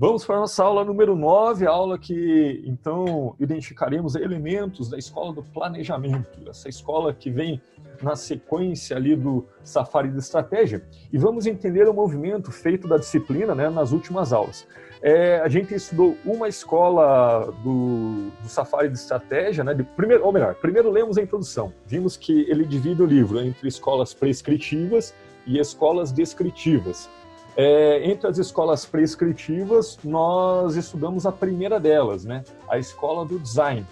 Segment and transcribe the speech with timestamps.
[0.00, 5.42] Vamos para a nossa aula número 9, aula que então identificaremos elementos da escola do
[5.42, 7.60] planejamento, essa escola que vem
[8.00, 13.56] na sequência ali do Safari de Estratégia, e vamos entender o movimento feito da disciplina
[13.56, 14.68] né, nas últimas aulas.
[15.02, 20.32] É, a gente estudou uma escola do, do Safari de Estratégia, né, de primeiro, ou
[20.32, 25.12] melhor, primeiro lemos a introdução, vimos que ele divide o livro entre escolas prescritivas
[25.44, 27.10] e escolas descritivas.
[27.60, 32.44] É, entre as escolas prescritivas, nós estudamos a primeira delas, né?
[32.68, 33.84] A escola do design.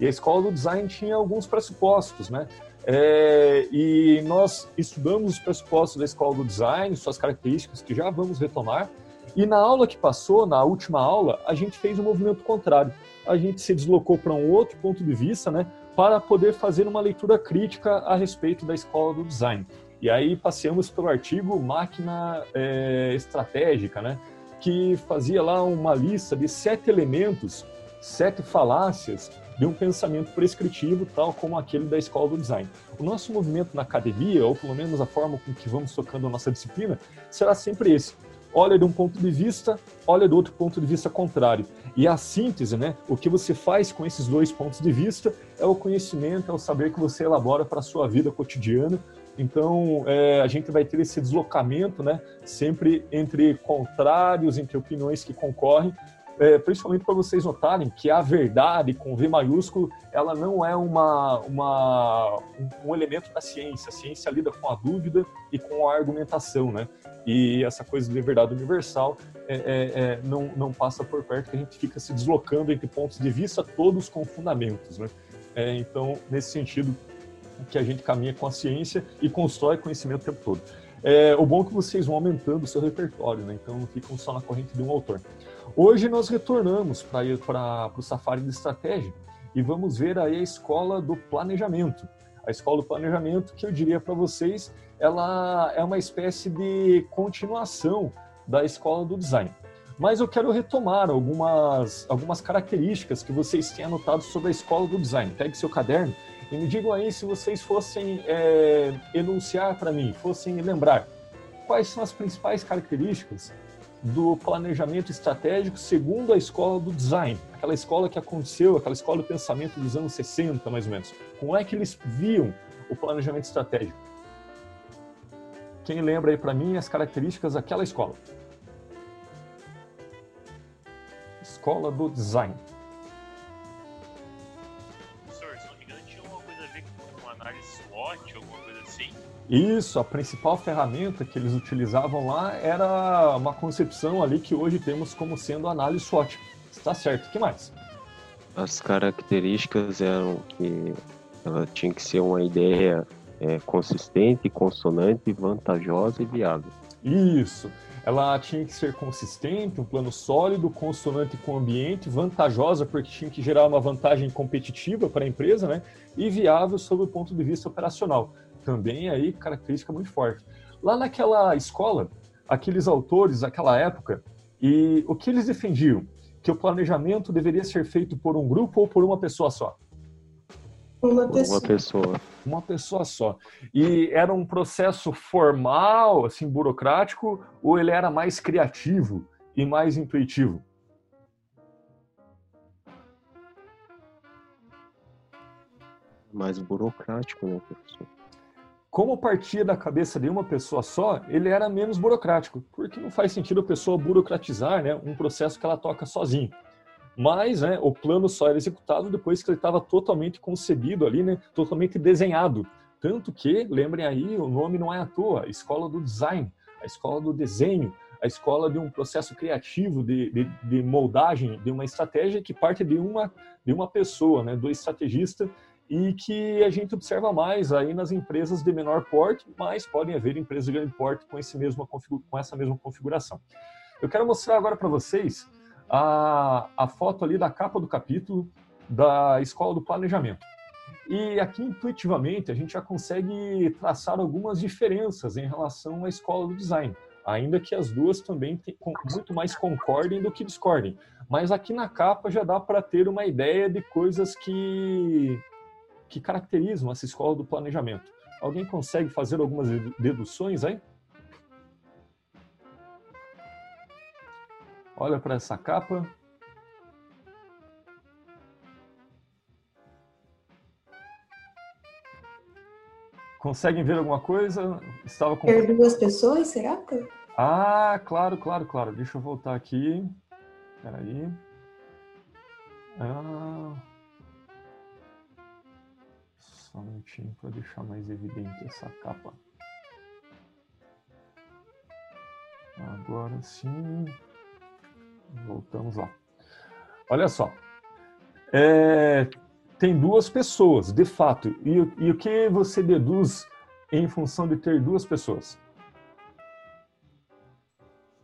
[0.00, 2.48] E a escola do design tinha alguns pressupostos, né?
[2.84, 8.40] É, e nós estudamos os pressupostos da escola do design, suas características, que já vamos
[8.40, 8.90] retomar.
[9.36, 12.92] E na aula que passou, na última aula, a gente fez um movimento contrário.
[13.24, 15.64] A gente se deslocou para um outro ponto de vista, né?
[15.94, 19.64] Para poder fazer uma leitura crítica a respeito da escola do design.
[20.02, 24.18] E aí passeamos pelo artigo Máquina é, Estratégica, né?
[24.58, 27.64] que fazia lá uma lista de sete elementos,
[28.00, 32.68] sete falácias de um pensamento prescritivo, tal como aquele da escola do design.
[32.98, 36.30] O nosso movimento na academia, ou pelo menos a forma com que vamos tocando a
[36.30, 36.98] nossa disciplina,
[37.30, 38.14] será sempre esse.
[38.52, 41.64] Olha de um ponto de vista, olha do outro ponto de vista contrário.
[41.94, 42.96] E a síntese, né?
[43.08, 46.58] O que você faz com esses dois pontos de vista é o conhecimento, é o
[46.58, 48.98] saber que você elabora para a sua vida cotidiana,
[49.38, 55.32] então, é, a gente vai ter esse deslocamento, né, sempre entre contrários, entre opiniões que
[55.32, 55.94] concorrem,
[56.38, 61.40] é, principalmente para vocês notarem que a verdade, com V maiúsculo, ela não é uma,
[61.40, 62.38] uma,
[62.84, 63.90] um elemento da ciência.
[63.90, 66.88] A ciência lida com a dúvida e com a argumentação, né?
[67.26, 69.16] E essa coisa de verdade universal
[69.48, 72.86] é, é, é não, não passa por perto, que a gente fica se deslocando entre
[72.86, 75.08] pontos de vista, todos com fundamentos, né?
[75.54, 76.96] É, então, nesse sentido,
[77.70, 80.60] que a gente caminha com a ciência e constrói conhecimento o tempo todo.
[81.02, 83.58] É, o bom é que vocês vão aumentando o seu repertório, né?
[83.60, 85.20] então não ficam só na corrente de um autor.
[85.74, 89.12] Hoje nós retornamos para o Safari de Estratégia
[89.54, 92.06] e vamos ver aí a escola do planejamento.
[92.46, 98.12] A escola do planejamento, que eu diria para vocês, ela é uma espécie de continuação
[98.52, 99.50] da escola do design.
[99.98, 104.98] Mas eu quero retomar algumas, algumas características que vocês têm anotado sobre a escola do
[104.98, 105.32] design.
[105.38, 106.14] Pegue seu caderno
[106.50, 111.08] e me digam aí se vocês fossem é, enunciar para mim, fossem lembrar
[111.66, 113.54] quais são as principais características
[114.02, 119.24] do planejamento estratégico segundo a escola do design, aquela escola que aconteceu, aquela escola do
[119.24, 121.14] pensamento dos anos 60, mais ou menos.
[121.40, 122.52] Como é que eles viam
[122.90, 123.96] o planejamento estratégico?
[125.84, 128.14] Quem lembra aí para mim as características daquela escola?
[131.42, 132.54] Escola do design.
[139.52, 145.12] Isso, a principal ferramenta que eles utilizavam lá era uma concepção ali que hoje temos
[145.12, 146.38] como sendo análise SWOT.
[146.70, 147.70] Está certo, o que mais?
[148.56, 150.94] As características eram que
[151.44, 153.06] ela tinha que ser uma ideia
[153.40, 156.70] é, consistente, consonante, vantajosa e viável.
[157.04, 157.70] Isso.
[158.04, 163.30] Ela tinha que ser consistente, um plano sólido, consonante com o ambiente, vantajosa porque tinha
[163.30, 165.82] que gerar uma vantagem competitiva para a empresa, né?
[166.16, 168.32] E viável sob o ponto de vista operacional
[168.64, 170.44] também aí característica muito forte.
[170.82, 172.08] Lá naquela escola,
[172.48, 174.22] aqueles autores daquela época,
[174.60, 176.06] e o que eles defendiam?
[176.42, 179.76] Que o planejamento deveria ser feito por um grupo ou por uma pessoa só?
[181.00, 181.58] Uma pessoa.
[181.58, 182.20] Uma pessoa.
[182.44, 183.36] Uma pessoa só.
[183.72, 189.26] E era um processo formal, assim, burocrático, ou ele era mais criativo
[189.56, 190.62] e mais intuitivo?
[196.32, 198.06] Mais burocrático, né, professor?
[198.92, 203.32] como partia da cabeça de uma pessoa só, ele era menos burocrático, porque não faz
[203.32, 206.50] sentido a pessoa burocratizar né, um processo que ela toca sozinho.
[207.16, 211.38] Mas né, o plano só era executado depois que ele estava totalmente concebido ali, né,
[211.54, 212.66] totalmente desenhado.
[213.00, 216.50] Tanto que, lembrem aí, o nome não é à toa, a escola do design,
[216.80, 217.92] a escola do desenho,
[218.22, 222.84] a escola de um processo criativo de, de, de moldagem de uma estratégia que parte
[222.84, 223.32] de uma,
[223.66, 225.50] de uma pessoa, né, do estrategista
[225.90, 230.36] e que a gente observa mais aí nas empresas de menor porte, mas podem haver
[230.36, 233.40] empresas de grande porte com, esse mesmo, com essa mesma configuração.
[234.00, 235.50] Eu quero mostrar agora para vocês
[235.92, 238.50] a, a foto ali da capa do capítulo
[238.88, 240.44] da Escola do Planejamento.
[241.06, 246.56] E aqui, intuitivamente, a gente já consegue traçar algumas diferenças em relação à Escola do
[246.56, 246.96] Design,
[247.26, 248.74] ainda que as duas também tem,
[249.12, 250.96] muito mais concordem do que discordem.
[251.28, 255.38] Mas aqui na capa já dá para ter uma ideia de coisas que
[256.08, 258.12] que caracterizam essa escola do planejamento.
[258.42, 259.68] Alguém consegue fazer algumas
[259.98, 260.78] deduções aí?
[265.02, 266.08] Olha para essa capa.
[273.38, 274.80] Conseguem ver alguma coisa?
[275.04, 275.48] Estava com...
[275.48, 276.80] Ter duas pessoas, será?
[277.36, 278.94] Ah, claro, claro, claro.
[278.94, 280.08] Deixa eu voltar aqui.
[280.76, 281.28] Espera aí.
[283.00, 283.74] Ah...
[286.38, 289.34] Só um minutinho para deixar mais evidente essa capa.
[292.78, 294.06] Agora sim.
[295.46, 296.10] Voltamos lá.
[297.10, 297.52] Olha só.
[298.52, 299.28] É,
[299.78, 301.54] tem duas pessoas, de fato.
[301.64, 303.46] E, e o que você deduz
[303.90, 305.58] em função de ter duas pessoas?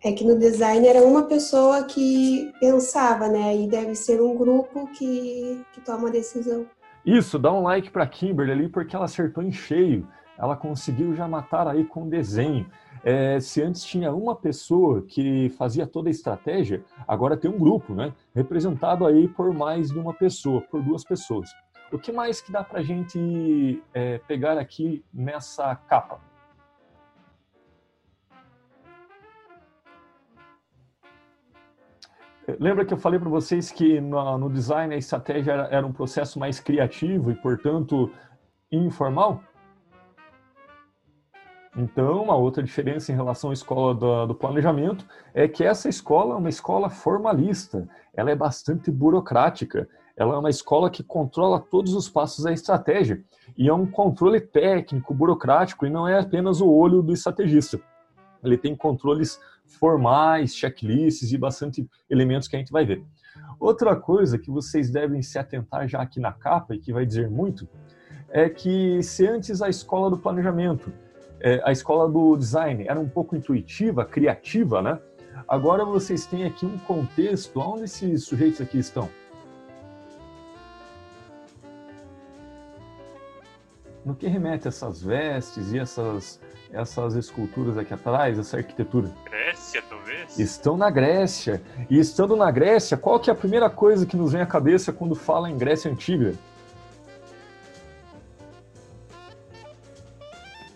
[0.03, 3.57] É que no design era uma pessoa que pensava, né?
[3.57, 6.67] E deve ser um grupo que, que toma a decisão.
[7.05, 10.07] Isso, dá um like para Kimberly ali, porque ela acertou em cheio.
[10.39, 12.67] Ela conseguiu já matar aí com desenho.
[13.03, 17.95] É, se antes tinha uma pessoa que fazia toda a estratégia, agora tem um grupo,
[17.95, 18.13] né?
[18.35, 21.51] Representado aí por mais de uma pessoa, por duas pessoas.
[21.91, 26.21] O que mais que dá para a gente é, pegar aqui nessa capa?
[32.59, 35.93] Lembra que eu falei para vocês que no, no, design a estratégia era, era um
[35.93, 38.11] processo mais criativo e, portanto,
[38.73, 39.43] informal?
[41.77, 46.35] Então, uma outra diferença em relação à escola do, do, planejamento é que essa escola
[46.35, 51.95] é uma escola formalista, ela é bastante burocrática, ela é uma escola que controla todos
[51.95, 53.23] os passos da estratégia
[53.57, 57.81] e é um controle técnico, burocrático e não é apenas o olho do estrategista.
[58.43, 63.05] Ele tem controles formais, checklists e bastante elementos que a gente vai ver.
[63.61, 67.31] Outra coisa que vocês devem se atentar já aqui na capa e que vai dizer
[67.31, 67.69] muito
[68.31, 70.93] é que se antes a escola do planejamento
[71.41, 74.99] é, a escola do design era um pouco intuitiva, criativa, né?
[75.47, 77.61] Agora vocês têm aqui um contexto.
[77.61, 79.09] Onde esses sujeitos aqui estão?
[84.05, 86.41] No que remete essas vestes e essas,
[86.73, 89.11] essas esculturas aqui atrás, essa arquitetura?
[89.25, 90.39] Grécia, talvez?
[90.39, 91.63] Estão na Grécia.
[91.91, 94.93] E estando na Grécia, qual que é a primeira coisa que nos vem à cabeça
[94.93, 96.35] quando fala em Grécia Antiga?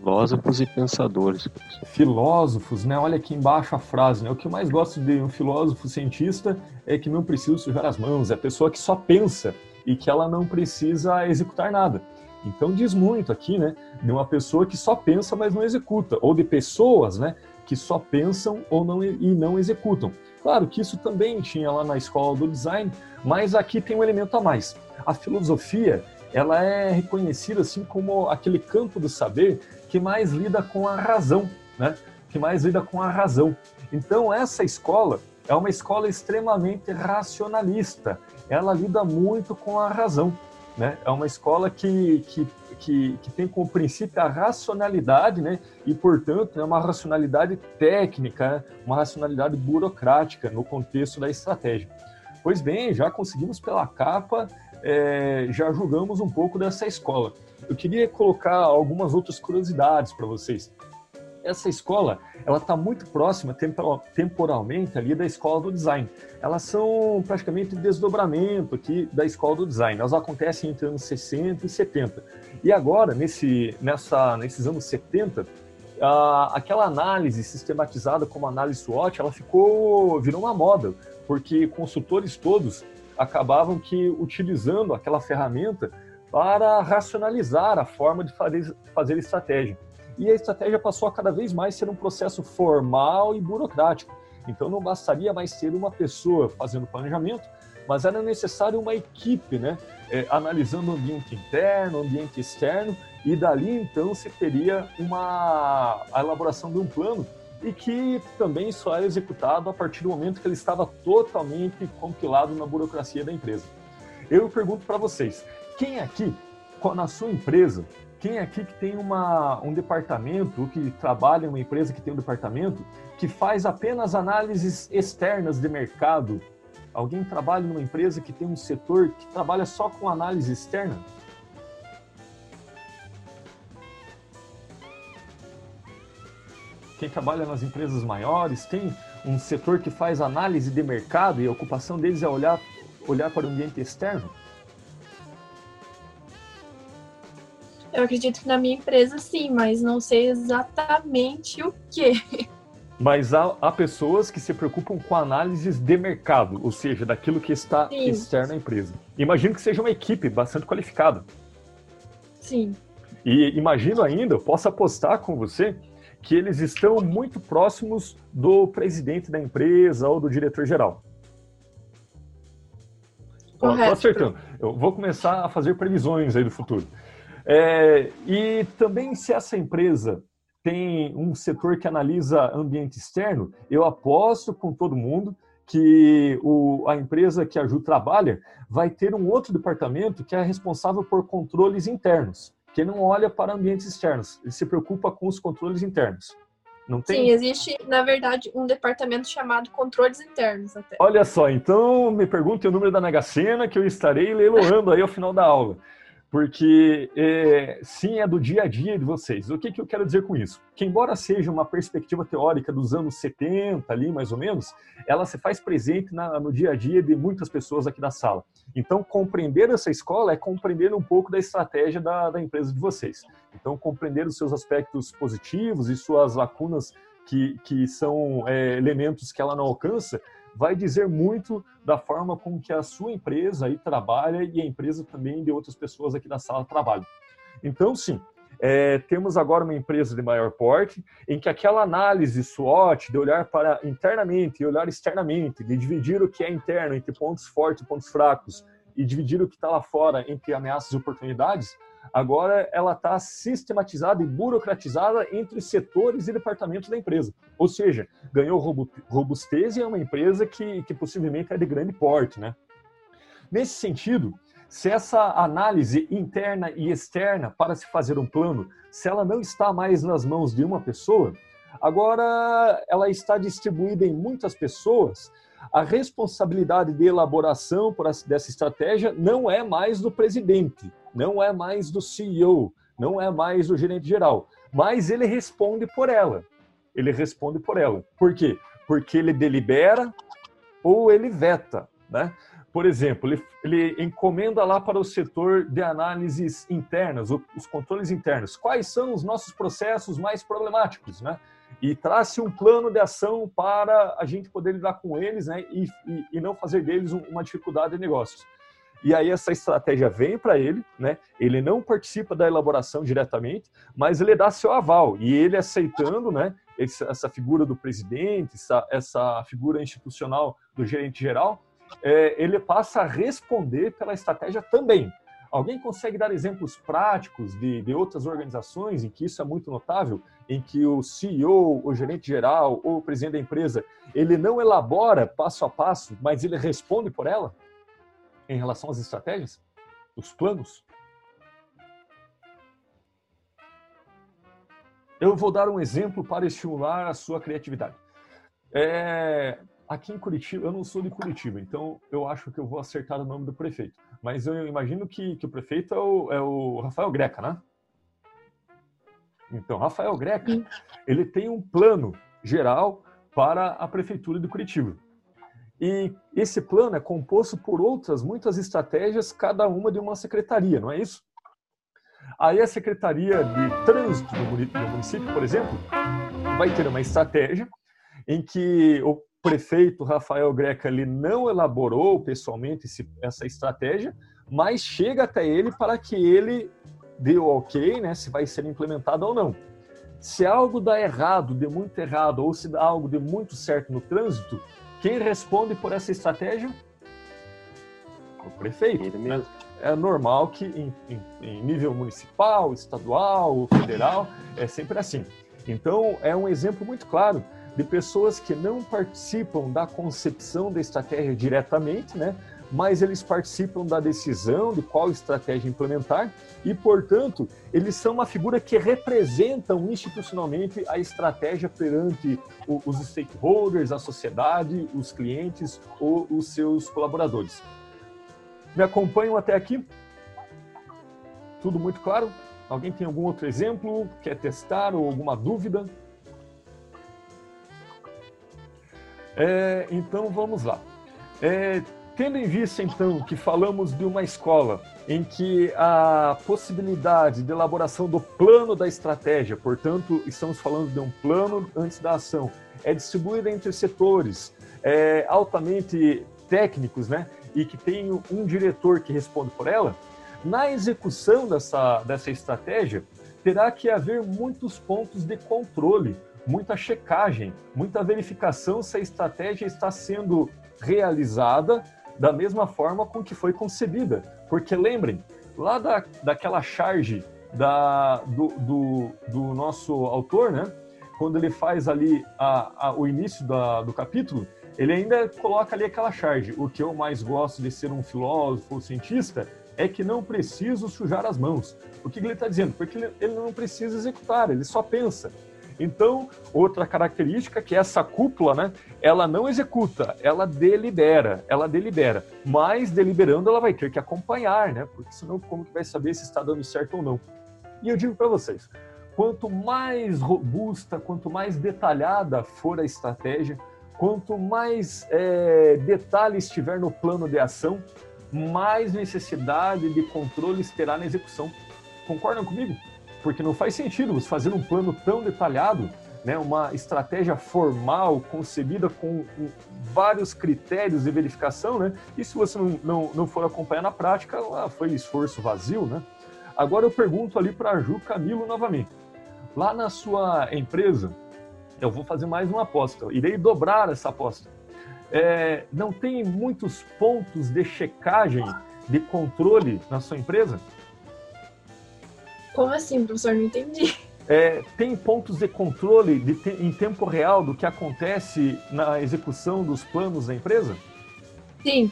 [0.02, 1.48] Filósofos e pensadores.
[1.84, 2.98] Filósofos, né?
[2.98, 4.30] Olha aqui embaixo a frase, né?
[4.32, 7.96] O que eu mais gosto de um filósofo cientista é que não precisa sujar as
[7.96, 9.54] mãos, é a pessoa que só pensa
[9.86, 12.02] e que ela não precisa executar nada.
[12.44, 16.34] Então diz muito aqui, né, de uma pessoa que só pensa, mas não executa, ou
[16.34, 20.12] de pessoas, né, que só pensam ou não e não executam.
[20.42, 22.90] Claro que isso também tinha lá na escola do design,
[23.24, 24.74] mas aqui tem um elemento a mais.
[25.06, 29.60] A filosofia, ela é reconhecida assim como aquele campo do saber
[29.92, 31.94] que mais lida com a razão, né?
[32.30, 33.54] Que mais lida com a razão.
[33.92, 38.18] Então essa escola é uma escola extremamente racionalista.
[38.48, 40.32] Ela lida muito com a razão,
[40.78, 40.96] né?
[41.04, 42.48] É uma escola que, que,
[42.78, 45.58] que, que tem como princípio a racionalidade, né?
[45.84, 48.64] E portanto é uma racionalidade técnica, né?
[48.86, 51.86] uma racionalidade burocrática no contexto da estratégia.
[52.42, 54.48] Pois bem, já conseguimos pela capa
[54.82, 57.32] é, já julgamos um pouco dessa escola.
[57.68, 60.72] Eu queria colocar algumas outras curiosidades para vocês.
[61.44, 63.56] Essa escola, ela está muito próxima
[64.14, 66.08] temporalmente ali da escola do design.
[66.40, 69.98] Elas são praticamente desdobramento aqui da escola do design.
[69.98, 72.24] Elas acontecem entre anos 60 e 70.
[72.62, 75.44] E agora, nesse, nessa, nesses anos 70,
[76.52, 80.94] aquela análise sistematizada como análise SWOT, ela ficou virou uma moda,
[81.26, 82.84] porque consultores todos
[83.22, 85.90] acabavam que utilizando aquela ferramenta
[86.30, 89.78] para racionalizar a forma de fazer, fazer estratégia.
[90.18, 94.14] E a estratégia passou a cada vez mais ser um processo formal e burocrático.
[94.48, 97.48] Então não bastaria mais ser uma pessoa fazendo planejamento,
[97.88, 99.78] mas era necessário uma equipe, né?
[100.10, 106.20] É, analisando o ambiente interno, o ambiente externo, e dali então se teria uma a
[106.20, 107.26] elaboração de um plano
[107.62, 112.54] e que também só era executado a partir do momento que ele estava totalmente compilado
[112.54, 113.64] na burocracia da empresa.
[114.30, 115.44] Eu pergunto para vocês,
[115.78, 116.34] quem aqui,
[116.94, 117.84] na sua empresa,
[118.18, 122.16] quem aqui que tem uma, um departamento, que trabalha em uma empresa que tem um
[122.16, 122.84] departamento,
[123.18, 126.40] que faz apenas análises externas de mercado?
[126.94, 130.98] Alguém trabalha numa empresa que tem um setor que trabalha só com análise externa?
[137.02, 138.94] Quem trabalha nas empresas maiores tem
[139.26, 142.60] um setor que faz análise de mercado e a ocupação deles é olhar,
[143.08, 144.30] olhar para o ambiente externo?
[147.92, 152.48] Eu acredito que na minha empresa sim, mas não sei exatamente o que.
[153.00, 157.52] Mas há, há, pessoas que se preocupam com análises de mercado, ou seja, daquilo que
[157.52, 158.10] está Sim.
[158.10, 158.94] externo à empresa.
[159.18, 161.24] Imagino que seja uma equipe bastante qualificada.
[162.38, 162.76] Sim.
[163.24, 165.76] E imagino ainda, eu posso apostar com você,
[166.22, 171.02] que eles estão muito próximos do presidente da empresa ou do diretor-geral.
[173.46, 174.36] Estou acertando.
[174.58, 176.86] Eu vou começar a fazer previsões aí do futuro.
[177.44, 180.22] É, e também se essa empresa
[180.62, 185.36] tem um setor que analisa ambiente externo, eu aposto com todo mundo
[185.66, 190.42] que o, a empresa que a Ju trabalha vai ter um outro departamento que é
[190.42, 195.38] responsável por controles internos, que não olha para ambientes externos, ele se preocupa com os
[195.38, 196.36] controles internos.
[196.88, 197.24] Não tem?
[197.24, 200.96] Sim, existe, na verdade, um departamento chamado controles internos até.
[200.98, 205.00] Olha só, então me pergunte o número da Mega Sena que eu estarei leiloando aí
[205.00, 205.76] ao final da aula
[206.32, 209.50] porque é, sim é do dia a dia de vocês.
[209.50, 210.62] O que, que eu quero dizer com isso?
[210.74, 214.74] Que embora seja uma perspectiva teórica dos anos 70 ali, mais ou menos,
[215.06, 218.42] ela se faz presente na, no dia a dia de muitas pessoas aqui da sala.
[218.74, 223.26] Então, compreender essa escola é compreender um pouco da estratégia da, da empresa de vocês.
[223.54, 226.94] Então, compreender os seus aspectos positivos e suas lacunas
[227.26, 230.18] que, que são é, elementos que ela não alcança,
[230.54, 235.04] vai dizer muito da forma com que a sua empresa aí trabalha e a empresa
[235.04, 237.06] também de outras pessoas aqui da sala trabalham.
[237.62, 238.20] Então, sim,
[238.60, 243.46] é, temos agora uma empresa de maior porte, em que aquela análise SWOT, de olhar
[243.46, 247.86] para internamente e olhar externamente, de dividir o que é interno entre pontos fortes e
[247.86, 248.64] pontos fracos,
[248.96, 251.76] e dividir o que está lá fora entre ameaças e oportunidades,
[252.12, 257.34] agora ela está sistematizada e burocratizada entre setores e departamentos da empresa.
[257.58, 258.58] Ou seja, ganhou
[259.08, 262.40] robustez e é uma empresa que, que possivelmente é de grande porte.
[262.40, 262.54] Né?
[263.50, 264.32] Nesse sentido,
[264.68, 269.72] se essa análise interna e externa para se fazer um plano, se ela não está
[269.72, 271.34] mais nas mãos de uma pessoa,
[271.80, 275.30] agora ela está distribuída em muitas pessoas
[275.70, 277.94] a responsabilidade de elaboração
[278.26, 283.68] dessa estratégia não é mais do presidente, não é mais do CEO, não é mais
[283.68, 286.44] do gerente geral, mas ele responde por ela.
[286.94, 288.04] Ele responde por ela.
[288.18, 288.58] Por quê?
[288.86, 290.12] Porque ele delibera
[290.82, 292.32] ou ele veta, né?
[292.72, 298.56] Por exemplo, ele, ele encomenda lá para o setor de análises internas, os controles internos.
[298.56, 301.38] Quais são os nossos processos mais problemáticos, né?
[301.80, 305.84] e trace um plano de ação para a gente poder lidar com eles né, e,
[306.06, 308.46] e, e não fazer deles uma dificuldade de negócios.
[309.04, 311.18] E aí essa estratégia vem para ele, né?
[311.40, 316.54] Ele não participa da elaboração diretamente, mas ele dá seu aval e ele aceitando, né?
[316.78, 321.62] Essa figura do presidente, essa, essa figura institucional do gerente geral,
[322.02, 325.12] é, ele passa a responder pela estratégia também.
[325.50, 330.22] Alguém consegue dar exemplos práticos de, de outras organizações em que isso é muito notável,
[330.48, 335.26] em que o CEO, o gerente geral ou o presidente da empresa, ele não elabora
[335.26, 337.54] passo a passo, mas ele responde por ela
[338.52, 339.60] em relação às estratégias,
[340.16, 340.84] os planos?
[345.20, 347.94] Eu vou dar um exemplo para estimular a sua criatividade.
[348.72, 352.80] É, aqui em Curitiba, eu não sou de Curitiba, então eu acho que eu vou
[352.80, 353.94] acertar o nome do prefeito.
[354.22, 357.60] Mas eu imagino que, que o prefeito é o, é o Rafael Greca, né?
[359.52, 360.50] Então, Rafael Greca,
[361.06, 363.04] ele tem um plano geral
[363.34, 364.96] para a prefeitura de Curitiba.
[365.82, 370.92] E esse plano é composto por outras muitas estratégias, cada uma de uma secretaria, não
[370.92, 371.20] é isso?
[372.38, 375.76] Aí a Secretaria de Trânsito do município, por exemplo,
[376.56, 377.68] vai ter uma estratégia
[378.28, 384.14] em que o prefeito Rafael Greca ele não elaborou pessoalmente esse, essa estratégia,
[384.48, 386.70] mas chega até ele para que ele
[387.18, 389.56] dê o ok, né, se vai ser implementado ou não.
[390.20, 394.00] Se algo dá errado, de muito errado, ou se dá algo de muito certo no
[394.00, 394.60] trânsito,
[395.02, 396.70] quem responde por essa estratégia?
[398.46, 399.04] O prefeito.
[399.04, 399.46] Ele mesmo.
[399.82, 405.26] É normal que em, em, em nível municipal, estadual, federal, é sempre assim.
[405.66, 407.44] Então, é um exemplo muito claro
[407.76, 412.36] de pessoas que não participam da concepção da estratégia diretamente, né?
[412.72, 416.32] Mas eles participam da decisão de qual estratégia implementar
[416.64, 423.98] e, portanto, eles são uma figura que representam institucionalmente a estratégia perante os stakeholders, a
[423.98, 427.62] sociedade, os clientes ou os seus colaboradores.
[428.74, 429.86] Me acompanham até aqui?
[431.60, 432.32] Tudo muito claro?
[432.70, 434.08] Alguém tem algum outro exemplo?
[434.22, 435.84] Quer testar ou alguma dúvida?
[439.36, 440.80] É, então vamos lá.
[441.40, 441.82] É,
[442.14, 448.06] Tendo em vista, então, que falamos de uma escola em que a possibilidade de elaboração
[448.06, 452.50] do plano da estratégia, portanto, estamos falando de um plano antes da ação,
[452.84, 457.26] é distribuída entre setores é, altamente técnicos, né?
[457.54, 459.96] E que tem um diretor que responde por ela,
[460.44, 463.04] na execução dessa, dessa estratégia,
[463.42, 466.14] terá que haver muitos pontos de controle,
[466.46, 470.50] muita checagem, muita verificação se a estratégia está sendo
[470.80, 471.82] realizada
[472.18, 474.22] da mesma forma com que foi concebida.
[474.48, 475.24] Porque lembrem,
[475.56, 480.64] lá da, daquela charge da, do, do, do nosso autor, né?
[481.18, 485.84] quando ele faz ali a, a, o início da, do capítulo, ele ainda coloca ali
[485.84, 486.54] aquela charge.
[486.56, 490.88] O que eu mais gosto de ser um filósofo ou cientista é que não preciso
[490.88, 491.76] sujar as mãos.
[492.04, 492.72] O que ele está dizendo?
[492.72, 495.32] Porque ele não precisa executar, ele só pensa.
[495.82, 502.24] Então, outra característica que essa cúpula, né, ela não executa, ela delibera, ela delibera.
[502.46, 504.86] Mas deliberando, ela vai ter que acompanhar, né?
[504.94, 507.20] Porque senão como que vai saber se está dando certo ou não?
[507.82, 508.70] E eu digo para vocês,
[509.16, 513.58] quanto mais robusta, quanto mais detalhada for a estratégia,
[513.98, 517.82] quanto mais é, detalhes estiver no plano de ação,
[518.32, 521.50] mais necessidade de controles terá na execução.
[522.06, 522.72] Concordam comigo?
[523.22, 525.88] Porque não faz sentido você fazer um plano tão detalhado,
[526.24, 529.24] né, uma estratégia formal, concebida com,
[529.92, 534.38] vários critérios de verificação, né, e se você não, não, não for acompanhar na prática,
[534.38, 535.86] ah, foi esforço vazio.
[535.86, 536.02] Né?
[536.56, 538.88] Agora eu pergunto ali para a Ju Camilo novamente.
[539.54, 541.12] Lá na sua empresa,
[541.80, 544.48] eu vou fazer mais uma aposta, irei dobrar essa aposta
[545.12, 548.44] é, não tem muitos pontos de checagem,
[548.88, 550.58] de controle na sua empresa?
[552.54, 553.34] Como assim, professor?
[553.34, 553.96] Não entendi.
[554.28, 559.64] É, tem pontos de controle de te em tempo real do que acontece na execução
[559.64, 560.76] dos planos da empresa?
[561.62, 561.90] Sim.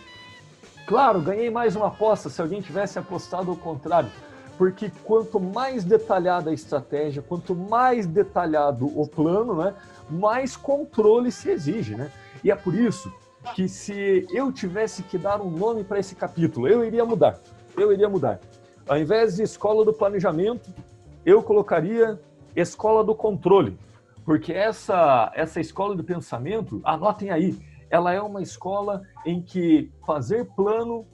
[0.87, 4.11] Claro, ganhei mais uma aposta se alguém tivesse apostado ao contrário.
[4.57, 9.75] Porque quanto mais detalhada a estratégia, quanto mais detalhado o plano, né,
[10.11, 11.95] mais controle se exige.
[11.95, 12.11] Né?
[12.45, 13.13] E é por isso
[13.55, 17.39] que se eu tivesse que dar um nome para esse capítulo, eu iria mudar.
[17.77, 18.39] Eu iria mudar.
[18.91, 20.75] Ao invés de escola do planejamento,
[21.25, 22.21] eu colocaria
[22.57, 23.79] escola do controle.
[24.25, 27.57] Porque essa, essa escola do pensamento, anotem aí,
[27.89, 31.07] ela é uma escola em que fazer plano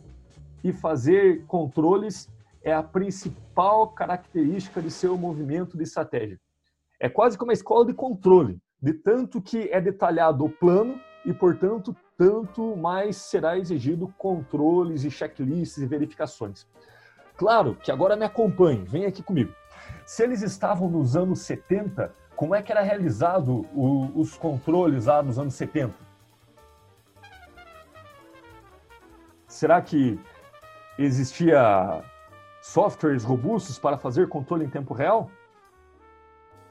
[0.64, 2.30] e fazer controles
[2.62, 6.40] é a principal característica de seu movimento de estratégia.
[6.98, 11.34] É quase como uma escola de controle, de tanto que é detalhado o plano e,
[11.34, 16.66] portanto, tanto mais será exigido controles e checklists e verificações.
[17.36, 19.54] Claro que agora me acompanhe, vem aqui comigo.
[20.06, 25.22] Se eles estavam nos anos 70, como é que era realizado o, os controles lá
[25.22, 25.94] nos anos 70?
[29.46, 30.18] Será que
[30.98, 32.02] existia
[32.62, 35.30] softwares robustos para fazer controle em tempo real?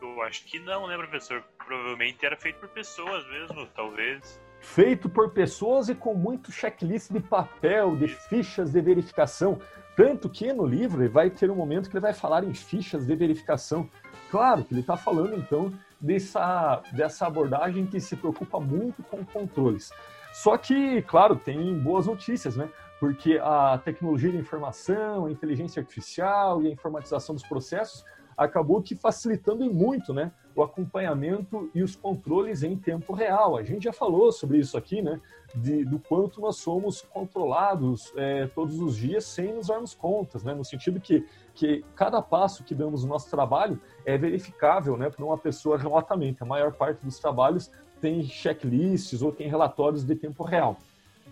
[0.02, 1.44] Eu acho que não, né, professor?
[1.58, 7.20] Provavelmente era feito por pessoas mesmo, talvez feito por pessoas e com muito checklist de
[7.20, 9.60] papel, de fichas de verificação.
[9.96, 13.06] Tanto que no livro ele vai ter um momento que ele vai falar em fichas
[13.06, 13.90] de verificação.
[14.30, 19.92] Claro que ele está falando então dessa, dessa abordagem que se preocupa muito com controles.
[20.34, 22.70] Só que, claro, tem boas notícias, né?
[23.00, 28.04] Porque a tecnologia de informação, a inteligência artificial e a informatização dos processos
[28.38, 30.32] acabou que facilitando muito, né?
[30.56, 33.58] o acompanhamento e os controles em tempo real.
[33.58, 35.20] A gente já falou sobre isso aqui, né?
[35.54, 40.54] De, do quanto nós somos controlados é, todos os dias sem nos darmos contas, né?
[40.54, 45.10] No sentido que, que cada passo que damos no nosso trabalho é verificável, né?
[45.10, 46.42] Por uma pessoa remotamente.
[46.42, 47.70] A maior parte dos trabalhos
[48.00, 50.78] tem checklists ou tem relatórios de tempo real.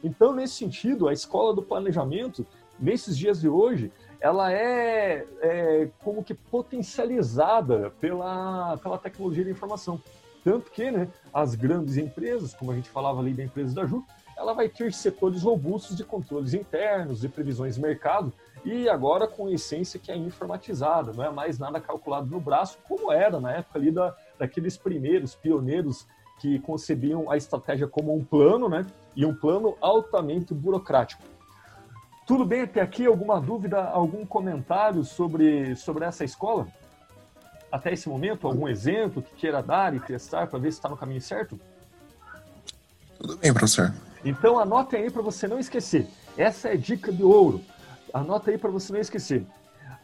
[0.04, 2.46] Então, nesse sentido, a escola do planejamento,
[2.78, 3.90] nesses dias de hoje,
[4.24, 10.02] ela é, é, como que potencializada pela, pela tecnologia da informação.
[10.46, 14.02] Tanto que né, as grandes empresas, como a gente falava ali da empresa da Ju,
[14.38, 18.32] ela vai ter setores robustos de controles internos, de previsões de mercado,
[18.64, 23.12] e agora com essência que é informatizada, não é mais nada calculado no braço, como
[23.12, 26.08] era na época ali da, daqueles primeiros pioneiros
[26.40, 28.86] que concebiam a estratégia como um plano, né?
[29.18, 31.33] E um plano altamente burocrático.
[32.26, 33.06] Tudo bem até aqui?
[33.06, 36.68] Alguma dúvida, algum comentário sobre, sobre essa escola?
[37.72, 40.96] Até esse momento, algum exemplo que queira dar e testar para ver se está no
[40.96, 41.60] caminho certo?
[43.18, 43.94] Tudo bem, professor.
[44.24, 46.08] Então anote aí para você não esquecer.
[46.38, 47.62] Essa é dica de ouro.
[48.14, 49.46] Anota aí para você não esquecer.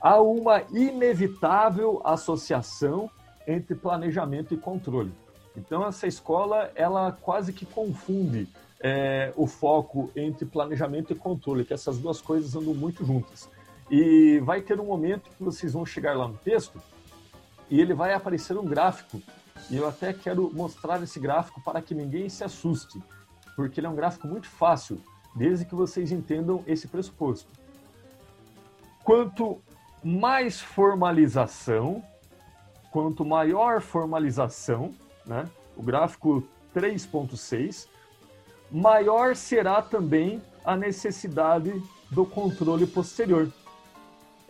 [0.02, 3.10] Há uma inevitável associação
[3.48, 5.14] entre planejamento e controle.
[5.56, 8.48] Então essa escola ela quase que confunde
[8.82, 13.50] é, o foco entre planejamento e controle, que essas duas coisas andam muito juntas.
[13.92, 16.82] E vai ter um momento que vocês vão chegar lá no texto
[17.70, 19.22] e ele vai aparecer um gráfico.
[19.70, 23.02] E eu até quero mostrar esse gráfico para que ninguém se assuste,
[23.56, 25.02] porque ele é um gráfico muito fácil,
[25.36, 27.52] desde que vocês entendam esse pressuposto.
[29.04, 29.62] Quanto
[30.04, 32.04] mais formalização,
[32.92, 34.94] quanto maior formalização,
[35.26, 37.88] né, o gráfico 3.6,
[38.72, 43.52] maior será também a necessidade do controle posterior.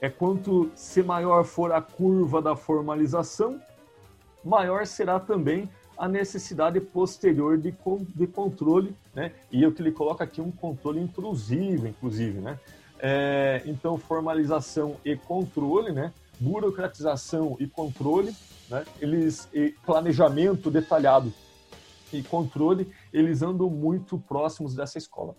[0.01, 3.62] É quanto se maior for a curva da formalização,
[4.43, 7.73] maior será também a necessidade posterior de,
[8.15, 9.34] de controle, né?
[9.51, 12.58] E o que ele coloca aqui um controle intrusivo, inclusive, né?
[12.97, 16.13] É, então, formalização e controle, né?
[16.39, 18.34] Burocratização e controle,
[18.69, 18.86] né?
[19.01, 21.34] Eles e planejamento detalhado
[22.13, 25.35] e controle, eles andam muito próximos dessa escola.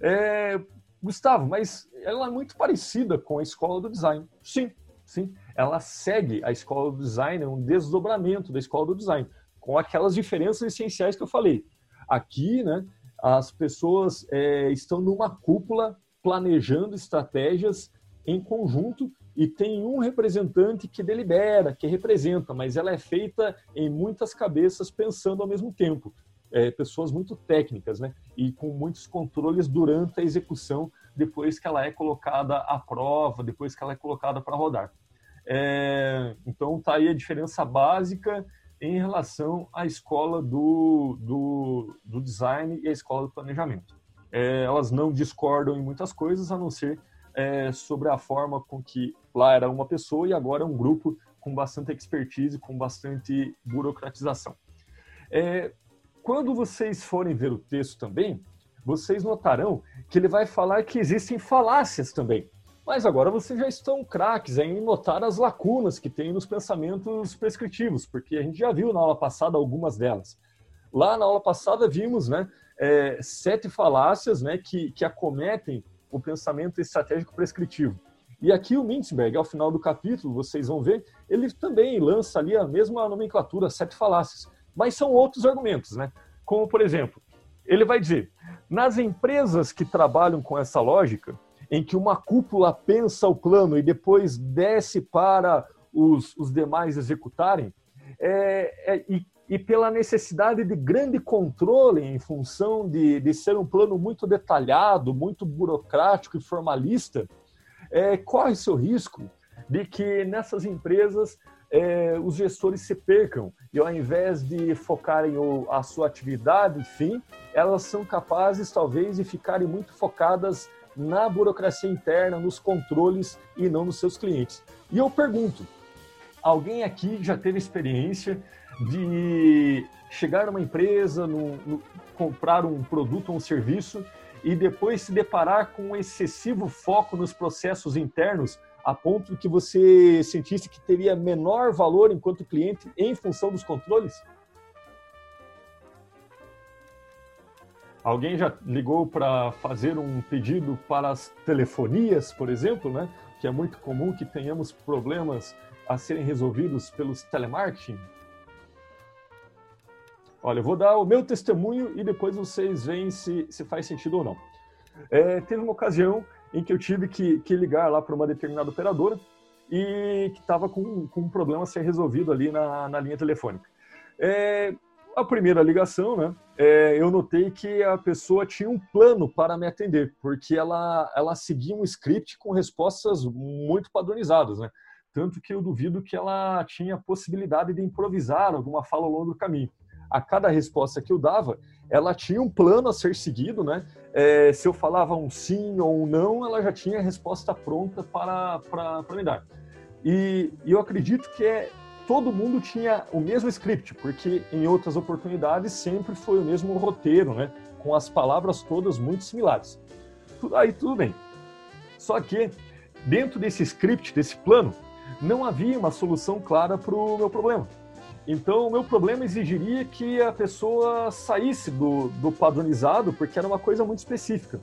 [0.00, 0.60] É,
[1.02, 4.26] Gustavo, mas ela é muito parecida com a escola do design.
[4.42, 4.70] Sim,
[5.04, 5.34] sim.
[5.54, 9.28] Ela segue a escola do design, é um desdobramento da escola do design,
[9.60, 11.64] com aquelas diferenças essenciais que eu falei.
[12.08, 12.84] Aqui, né,
[13.22, 17.92] as pessoas é, estão numa cúpula planejando estratégias
[18.26, 23.90] em conjunto e tem um representante que delibera, que representa, mas ela é feita em
[23.90, 26.14] muitas cabeças pensando ao mesmo tempo.
[26.52, 28.14] É, pessoas muito técnicas, né?
[28.36, 33.74] E com muitos controles durante a execução, depois que ela é colocada à prova, depois
[33.74, 34.92] que ela é colocada para rodar.
[35.46, 38.46] É, então, tá aí a diferença básica
[38.80, 43.98] em relação à escola do, do, do design e a escola do planejamento.
[44.30, 47.00] É, elas não discordam em muitas coisas, a não ser
[47.34, 51.16] é, sobre a forma com que lá era uma pessoa e agora é um grupo
[51.40, 54.54] com bastante expertise, com bastante burocratização.
[55.30, 55.72] É,
[56.22, 58.42] quando vocês forem ver o texto também,
[58.84, 62.48] vocês notarão que ele vai falar que existem falácias também.
[62.86, 68.06] Mas agora vocês já estão craques em notar as lacunas que tem nos pensamentos prescritivos,
[68.06, 70.38] porque a gente já viu na aula passada algumas delas.
[70.92, 75.82] Lá na aula passada vimos né, é, sete falácias né, que, que acometem
[76.14, 77.98] o pensamento estratégico prescritivo.
[78.40, 82.56] E aqui o Mintzberg, ao final do capítulo, vocês vão ver, ele também lança ali
[82.56, 86.12] a mesma nomenclatura, sete falácias, mas são outros argumentos, né?
[86.44, 87.20] Como, por exemplo,
[87.66, 88.30] ele vai dizer,
[88.70, 91.36] nas empresas que trabalham com essa lógica,
[91.68, 97.74] em que uma cúpula pensa o plano e depois desce para os, os demais executarem,
[98.20, 103.66] é, é, e e pela necessidade de grande controle em função de, de ser um
[103.66, 107.28] plano muito detalhado, muito burocrático e formalista,
[107.90, 109.30] é, corre-se o risco
[109.68, 111.38] de que nessas empresas
[111.70, 117.22] é, os gestores se percam e ao invés de focarem o, a sua atividade, enfim,
[117.52, 123.84] elas são capazes talvez de ficarem muito focadas na burocracia interna, nos controles e não
[123.84, 124.62] nos seus clientes.
[124.90, 125.66] E eu pergunto,
[126.42, 128.40] alguém aqui já teve experiência
[128.80, 131.82] de chegar numa empresa, no, no,
[132.16, 134.04] comprar um produto ou um serviço
[134.42, 140.22] e depois se deparar com um excessivo foco nos processos internos a ponto que você
[140.22, 144.22] sentisse que teria menor valor enquanto cliente em função dos controles?
[148.02, 153.08] Alguém já ligou para fazer um pedido para as telefonias, por exemplo, né?
[153.40, 155.56] Que é muito comum que tenhamos problemas
[155.88, 157.98] a serem resolvidos pelos telemarketing.
[160.46, 164.18] Olha, eu vou dar o meu testemunho e depois vocês veem se, se faz sentido
[164.18, 164.36] ou não.
[165.10, 168.68] É, teve uma ocasião em que eu tive que, que ligar lá para uma determinada
[168.68, 169.18] operadora
[169.70, 173.64] e que estava com, com um problema a ser resolvido ali na, na linha telefônica.
[174.18, 174.74] É,
[175.16, 179.66] a primeira ligação, né, é, eu notei que a pessoa tinha um plano para me
[179.66, 184.68] atender, porque ela, ela seguia um script com respostas muito padronizadas, né?
[185.10, 189.34] Tanto que eu duvido que ela tinha possibilidade de improvisar alguma fala ao longo do
[189.34, 189.70] caminho
[190.10, 191.58] a cada resposta que eu dava,
[191.90, 193.84] ela tinha um plano a ser seguido, né?
[194.12, 198.02] É, se eu falava um sim ou um não, ela já tinha a resposta pronta
[198.02, 199.44] para, para, para me dar.
[200.04, 201.70] E, e eu acredito que é,
[202.06, 207.34] todo mundo tinha o mesmo script, porque em outras oportunidades sempre foi o mesmo roteiro,
[207.34, 207.50] né?
[207.78, 209.78] Com as palavras todas muito similares.
[210.54, 211.14] Aí tudo bem.
[211.98, 212.50] Só que
[213.06, 214.74] dentro desse script, desse plano,
[215.20, 217.66] não havia uma solução clara para o meu problema.
[218.26, 223.58] Então, o meu problema exigiria que a pessoa saísse do, do padronizado, porque era uma
[223.58, 224.60] coisa muito específica.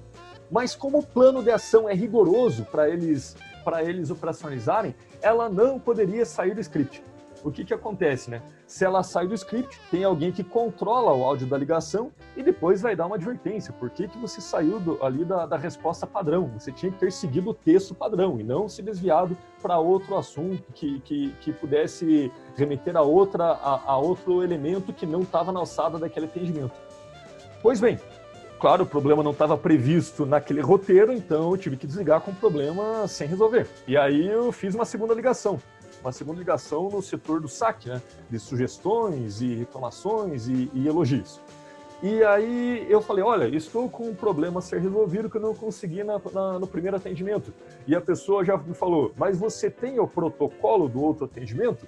[0.49, 5.79] Mas como o plano de ação é rigoroso para eles, para eles operacionalizarem, ela não
[5.79, 7.03] poderia sair do script.
[7.43, 8.41] O que, que acontece, né?
[8.67, 12.81] Se ela sai do script, tem alguém que controla o áudio da ligação e depois
[12.81, 13.73] vai dar uma advertência.
[13.73, 16.51] Por que, que você saiu do, ali da, da resposta padrão?
[16.57, 20.63] Você tinha que ter seguido o texto padrão e não se desviado para outro assunto
[20.73, 25.59] que, que, que pudesse remeter a, outra, a, a outro elemento que não estava na
[25.59, 26.73] alçada daquele atendimento.
[27.61, 27.99] Pois bem,
[28.59, 32.35] claro, o problema não estava previsto naquele roteiro, então eu tive que desligar com o
[32.35, 33.67] problema sem resolver.
[33.87, 35.59] E aí eu fiz uma segunda ligação
[36.01, 38.01] uma segunda ligação no setor do saque, né?
[38.29, 41.39] De sugestões e reclamações e, e elogios.
[42.03, 45.53] E aí eu falei, olha, estou com um problema a ser resolvido que eu não
[45.53, 47.53] consegui na, na, no primeiro atendimento.
[47.85, 51.87] E a pessoa já me falou, mas você tem o protocolo do outro atendimento?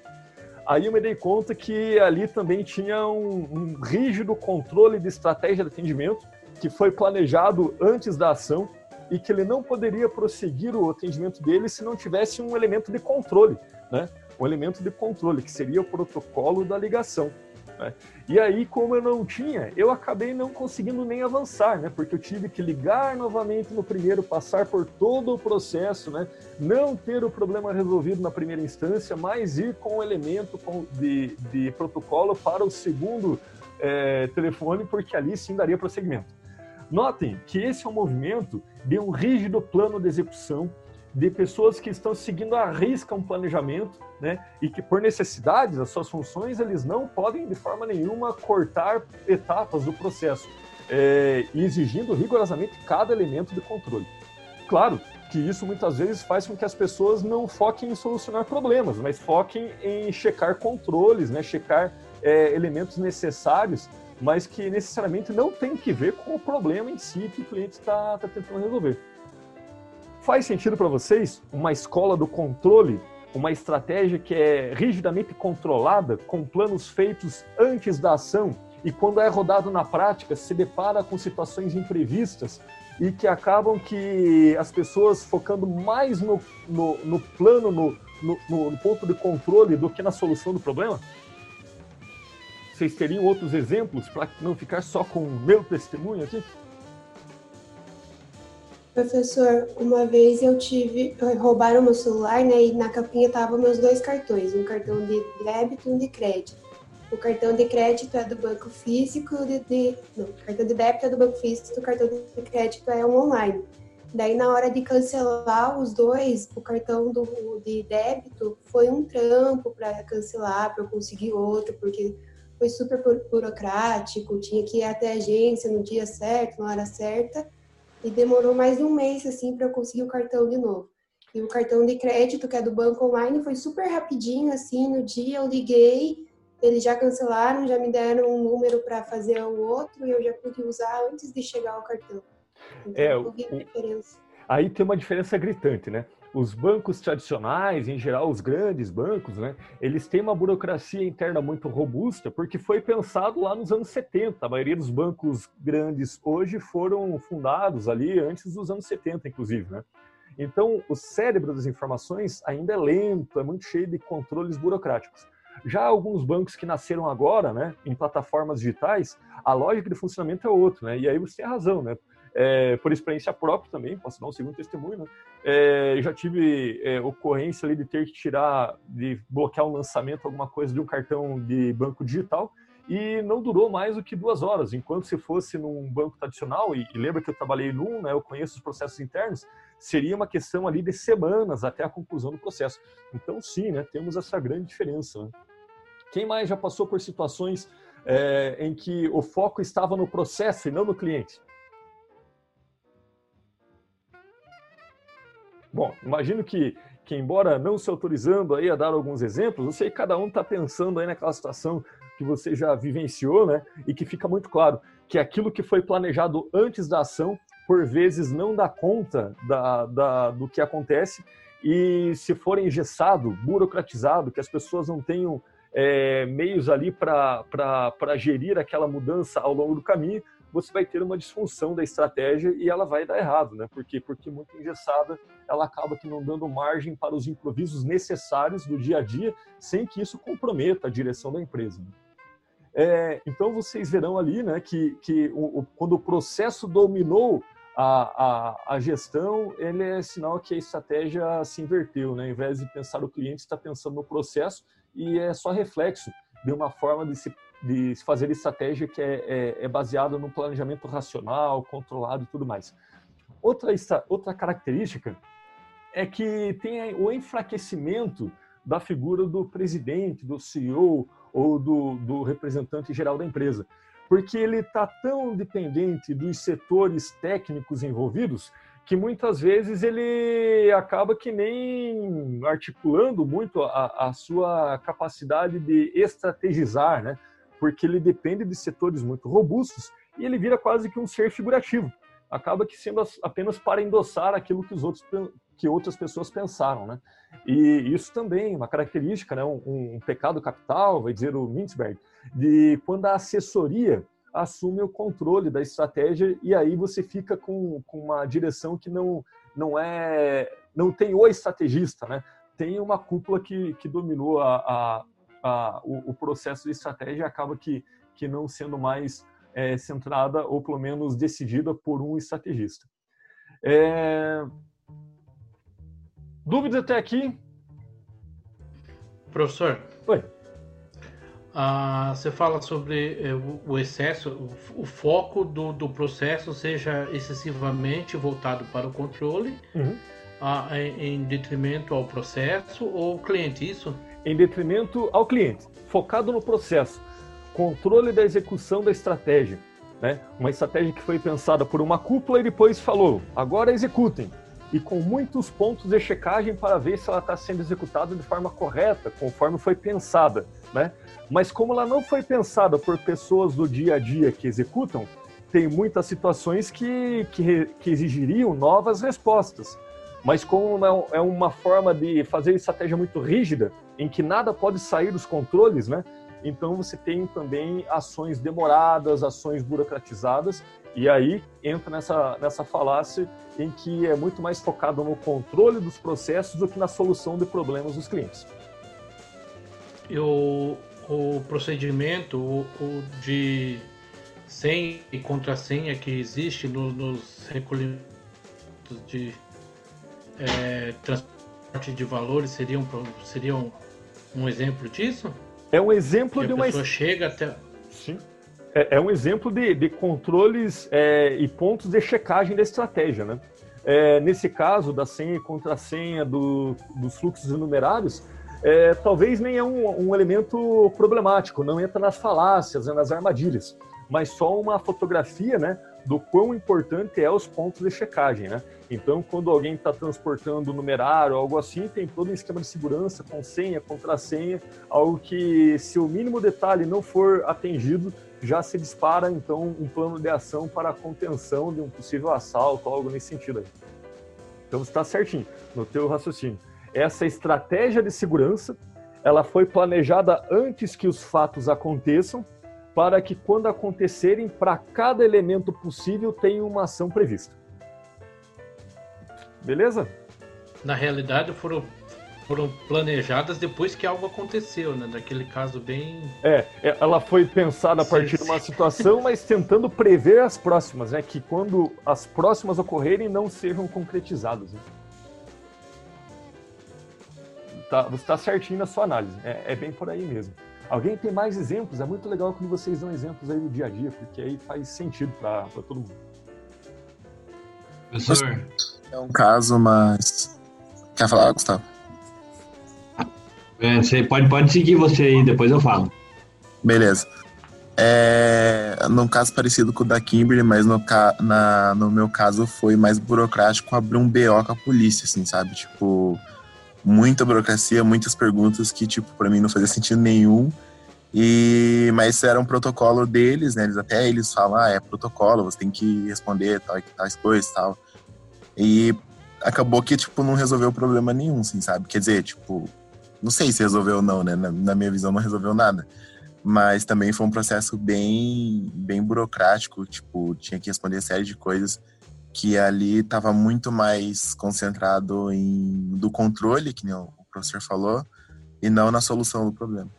[0.67, 5.65] Aí eu me dei conta que ali também tinha um, um rígido controle de estratégia
[5.65, 6.27] de atendimento
[6.61, 8.69] que foi planejado antes da ação
[9.13, 12.99] e que ele não poderia prosseguir o atendimento dele se não tivesse um elemento de
[12.99, 13.57] controle
[13.93, 14.09] né?
[14.39, 17.31] um elemento de controle, que seria o protocolo da ligação.
[17.77, 17.93] Né?
[18.27, 21.91] E aí, como eu não tinha, eu acabei não conseguindo nem avançar, né?
[21.95, 26.27] porque eu tive que ligar novamente no primeiro, passar por todo o processo, né?
[26.59, 30.59] não ter o problema resolvido na primeira instância, mas ir com o elemento
[30.93, 33.39] de, de protocolo para o segundo
[33.79, 36.42] é, telefone, porque ali sim daria prosseguimento.
[36.93, 40.69] Notem que esse é um movimento de um rígido plano de execução
[41.11, 44.45] de pessoas que estão seguindo à risca um planejamento, né?
[44.61, 49.85] E que por necessidades, as suas funções, eles não podem de forma nenhuma cortar etapas
[49.85, 50.47] do processo,
[50.87, 54.05] é, exigindo rigorosamente cada elemento de controle.
[54.67, 55.01] Claro
[55.31, 59.17] que isso muitas vezes faz com que as pessoas não foquem em solucionar problemas, mas
[59.17, 61.41] foquem em checar controles, né?
[61.41, 63.89] Checar é, elementos necessários,
[64.23, 67.73] mas que necessariamente não tem que ver com o problema em si que o cliente
[67.73, 68.97] está tá tentando resolver.
[70.21, 73.01] Faz sentido para vocês uma escola do controle,
[73.35, 78.55] uma estratégia que é rigidamente controlada, com planos feitos antes da ação
[78.85, 82.61] e quando é rodado na prática se depara com situações imprevistas
[83.01, 88.77] e que acabam que as pessoas focando mais no, no, no plano, no, no, no
[88.77, 90.97] ponto de controle do que na solução do problema?
[92.73, 96.43] Vocês teriam outros exemplos para não ficar só com o meu testemunho aqui?
[98.95, 104.01] Professor, uma vez eu tive, roubaram meu celular, né, e na capinha estavam meus dois
[104.01, 106.57] cartões, um cartão de débito e um de crédito.
[107.11, 111.05] O cartão de crédito é do banco físico, de, de não, o cartão de débito
[111.05, 113.63] é do banco físico, o cartão de crédito é um online.
[114.13, 117.27] Daí, na hora de cancelar os dois, o cartão do,
[117.63, 122.15] de débito foi um trampo para cancelar, para eu conseguir outro, porque
[122.63, 127.45] foi super burocrático, tinha que ir até a agência no dia certo, na hora certa
[128.01, 130.89] e demorou mais de um mês assim para eu conseguir o cartão de novo.
[131.35, 135.03] E o cartão de crédito, que é do banco online, foi super rapidinho assim, no
[135.03, 136.25] dia eu liguei,
[136.61, 140.33] eles já cancelaram, já me deram um número para fazer o outro e eu já
[140.33, 142.23] pude usar antes de chegar o cartão.
[142.85, 143.33] Então, é, o,
[144.47, 146.05] aí tem uma diferença gritante, né?
[146.33, 151.69] Os bancos tradicionais, em geral os grandes bancos, né, eles têm uma burocracia interna muito
[151.69, 154.43] robusta porque foi pensado lá nos anos 70.
[154.43, 159.83] A maioria dos bancos grandes hoje foram fundados ali antes dos anos 70, inclusive, né?
[160.37, 165.27] Então, o cérebro das informações ainda é lento, é muito cheio de controles burocráticos.
[165.63, 170.49] Já alguns bancos que nasceram agora, né, em plataformas digitais, a lógica de funcionamento é
[170.49, 170.97] outra, né?
[170.97, 171.95] E aí você tem razão, né?
[172.35, 175.05] É, por experiência própria também, posso dar um segundo testemunho, né?
[175.43, 180.47] É, já tive é, ocorrência ali de ter que tirar, de bloquear um lançamento, alguma
[180.47, 182.51] coisa de um cartão de banco digital,
[182.87, 186.87] e não durou mais do que duas horas, enquanto se fosse num banco tradicional, e,
[186.93, 189.45] e lembra que eu trabalhei num, né, eu conheço os processos internos,
[189.79, 192.79] seria uma questão ali de semanas até a conclusão do processo.
[193.13, 195.23] Então, sim, né, temos essa grande diferença.
[195.23, 195.29] Né?
[196.11, 197.69] Quem mais já passou por situações
[198.05, 201.39] é, em que o foco estava no processo e não no cliente?
[205.73, 209.89] Bom, imagino que, que embora não se autorizando aí a dar alguns exemplos, eu sei
[209.89, 211.83] que cada um está pensando aí naquela situação
[212.15, 213.65] que você já vivenciou, né?
[213.87, 218.31] E que fica muito claro que aquilo que foi planejado antes da ação, por vezes
[218.31, 221.23] não dá conta da, da, do que acontece
[221.63, 225.41] e se for engessado, burocratizado, que as pessoas não tenham
[225.73, 230.21] é, meios ali para gerir aquela mudança ao longo do caminho,
[230.53, 233.67] você vai ter uma disfunção da estratégia e ela vai dar errado, né?
[233.67, 233.99] Por quê?
[233.99, 238.99] Porque muito engessada, ela acaba que não dando margem para os improvisos necessários do dia
[238.99, 241.81] a dia, sem que isso comprometa a direção da empresa.
[241.81, 241.87] Né?
[242.75, 247.43] É, então vocês verão ali, né, que, que o, o, quando o processo dominou
[247.75, 252.25] a, a, a gestão ele é sinal que a estratégia se inverteu, né?
[252.25, 254.63] Ao invés de pensar o cliente, está pensando no processo
[254.93, 256.11] e é só reflexo
[256.45, 257.33] de uma forma de se,
[257.63, 262.75] de fazer estratégia que é, é, é baseada no planejamento racional, controlado e tudo mais.
[263.41, 263.73] Outra,
[264.09, 265.15] outra característica
[265.93, 268.31] é que tem o enfraquecimento
[268.65, 273.65] da figura do presidente, do CEO ou do, do representante geral da empresa,
[274.09, 278.51] porque ele está tão dependente dos setores técnicos envolvidos
[278.85, 287.01] que muitas vezes ele acaba que nem articulando muito a, a sua capacidade de estrategizar,
[287.01, 287.17] né?
[287.63, 291.89] Porque ele depende de setores muito robustos e ele vira quase que um ser figurativo.
[292.29, 295.01] Acaba que sendo apenas para endossar aquilo que os outros
[295.55, 296.99] que outras pessoas pensaram, né?
[297.47, 297.55] E
[297.93, 299.45] isso também uma característica, né?
[299.45, 301.97] Um, um pecado capital, vai dizer o Mintzberg,
[302.35, 307.99] de quando a assessoria assume o controle da estratégia e aí você fica com, com
[307.99, 309.23] uma direção que não,
[309.55, 312.21] não é não tem o estrategista, né?
[312.57, 315.05] Tem uma cúpula que, que dominou a, a,
[315.43, 317.83] a o, o, processo de estratégia acaba que,
[318.15, 322.87] que não sendo mais é, centrada ou pelo menos decidida por um estrategista.
[323.63, 324.43] É...
[326.45, 327.37] Dúvidas até aqui?
[329.31, 329.79] Professor.
[330.07, 330.23] Oi.
[331.55, 333.33] Ah, você fala sobre eh,
[333.67, 334.29] o excesso,
[334.75, 339.95] o, o foco do, do, processo seja excessivamente voltado para o controle, uhum.
[340.41, 343.95] ah, em, em, detrimento ao processo ou cliente, isso?
[344.25, 347.01] Em detrimento ao cliente, focado no processo,
[347.53, 349.59] controle da execução da estratégia.
[350.01, 350.19] Né?
[350.39, 354.29] Uma estratégia que foi pensada por uma cúpula e depois falou, agora executem
[354.73, 358.49] e com muitos pontos de checagem para ver se ela está sendo executada de forma
[358.49, 360.91] correta, conforme foi pensada, né?
[361.29, 365.07] Mas como ela não foi pensada por pessoas do dia a dia que executam,
[365.51, 369.77] tem muitas situações que, que, que exigiriam novas respostas.
[370.23, 375.11] Mas como é uma forma de fazer estratégia muito rígida, em que nada pode sair
[375.11, 376.03] dos controles, né?
[376.43, 380.63] Então você tem também ações demoradas, ações burocratizadas
[380.95, 385.97] e aí entra nessa, nessa falácia em que é muito mais focado no controle dos
[385.97, 388.45] processos do que na solução de problemas dos clientes.
[390.09, 390.75] E o,
[391.47, 393.79] procedimento o, o de
[394.47, 398.03] senha e contrassenha que existe no, nos recolhimentos
[399.07, 399.33] de
[400.39, 402.87] é, transporte de valores seriam,
[403.23, 403.71] seriam
[404.35, 405.33] um exemplo disso?
[405.71, 406.65] É um exemplo que de uma.
[406.65, 407.55] A pessoa chega até.
[407.89, 408.17] Sim
[408.73, 413.39] é, é um exemplo de, de controles é, e pontos de checagem da estratégia, né?
[413.85, 418.23] É, nesse caso da senha e contrassenha do, dos fluxos enumerários,
[418.63, 423.77] é, talvez nem é um, um, elemento problemático, não entra nas falácias, né, nas armadilhas,
[424.09, 428.61] mas só uma fotografia, né, do quão importante é os pontos de checagem, né?
[428.89, 433.41] Então, quando alguém está transportando numerário, algo assim, tem todo um esquema de segurança com
[433.41, 439.75] senha, contrassenha, algo que, se o mínimo detalhe não for atendido, já se dispara então
[439.79, 443.65] um plano de ação para a contenção de um possível assalto, algo nesse sentido aí.
[444.67, 446.59] Então está certinho no teu raciocínio.
[446.93, 448.77] Essa estratégia de segurança,
[449.23, 452.45] ela foi planejada antes que os fatos aconteçam,
[452.93, 457.55] para que quando acontecerem, para cada elemento possível tenha uma ação prevista.
[459.61, 460.07] Beleza?
[460.83, 461.83] Na realidade, foram
[462.45, 465.07] foram planejadas depois que algo aconteceu, né?
[465.07, 466.29] Naquele caso bem.
[466.43, 471.11] É, é ela foi pensada a partir de uma situação, mas tentando prever as próximas,
[471.11, 471.21] né?
[471.21, 474.73] Que quando as próximas ocorrerem não sejam concretizadas.
[474.73, 474.79] Né?
[477.89, 479.37] Tá, você está certinho na sua análise.
[479.43, 480.53] É, é, bem por aí mesmo.
[480.89, 481.99] Alguém tem mais exemplos?
[481.99, 484.87] É muito legal quando vocês dão exemplos aí do dia a dia, porque aí faz
[484.89, 486.11] sentido para todo mundo.
[488.09, 488.61] Professor.
[489.11, 490.59] É um caso, mas.
[491.15, 491.81] Quer falar, Gustavo?
[493.79, 496.11] É, você pode, pode seguir você aí, depois eu falo.
[496.83, 497.27] Beleza.
[497.95, 501.03] É, num caso parecido com o da Kimberly, mas no,
[501.41, 505.75] na, no meu caso foi mais burocrático abrir um BO com a polícia, assim, sabe?
[505.75, 506.39] Tipo,
[507.03, 510.71] muita burocracia, muitas perguntas que, tipo, para mim não fazia sentido nenhum.
[511.33, 513.85] E, mas era um protocolo deles, né?
[513.85, 517.97] Eles até eles falam, ah, é protocolo, você tem que responder tal, tais coisas tal.
[518.77, 519.15] E
[519.61, 522.07] acabou que, tipo, não resolveu problema nenhum, assim, sabe?
[522.07, 522.87] Quer dizer, tipo,
[523.41, 524.55] não sei se resolveu ou não, né?
[524.55, 526.07] Na, na, minha visão, não resolveu nada.
[526.63, 530.05] Mas também foi um processo bem, bem burocrático.
[530.05, 531.99] Tipo, tinha que responder série de coisas
[532.53, 538.23] que ali estava muito mais concentrado em do controle, que o professor falou,
[538.81, 540.09] e não na solução do problema.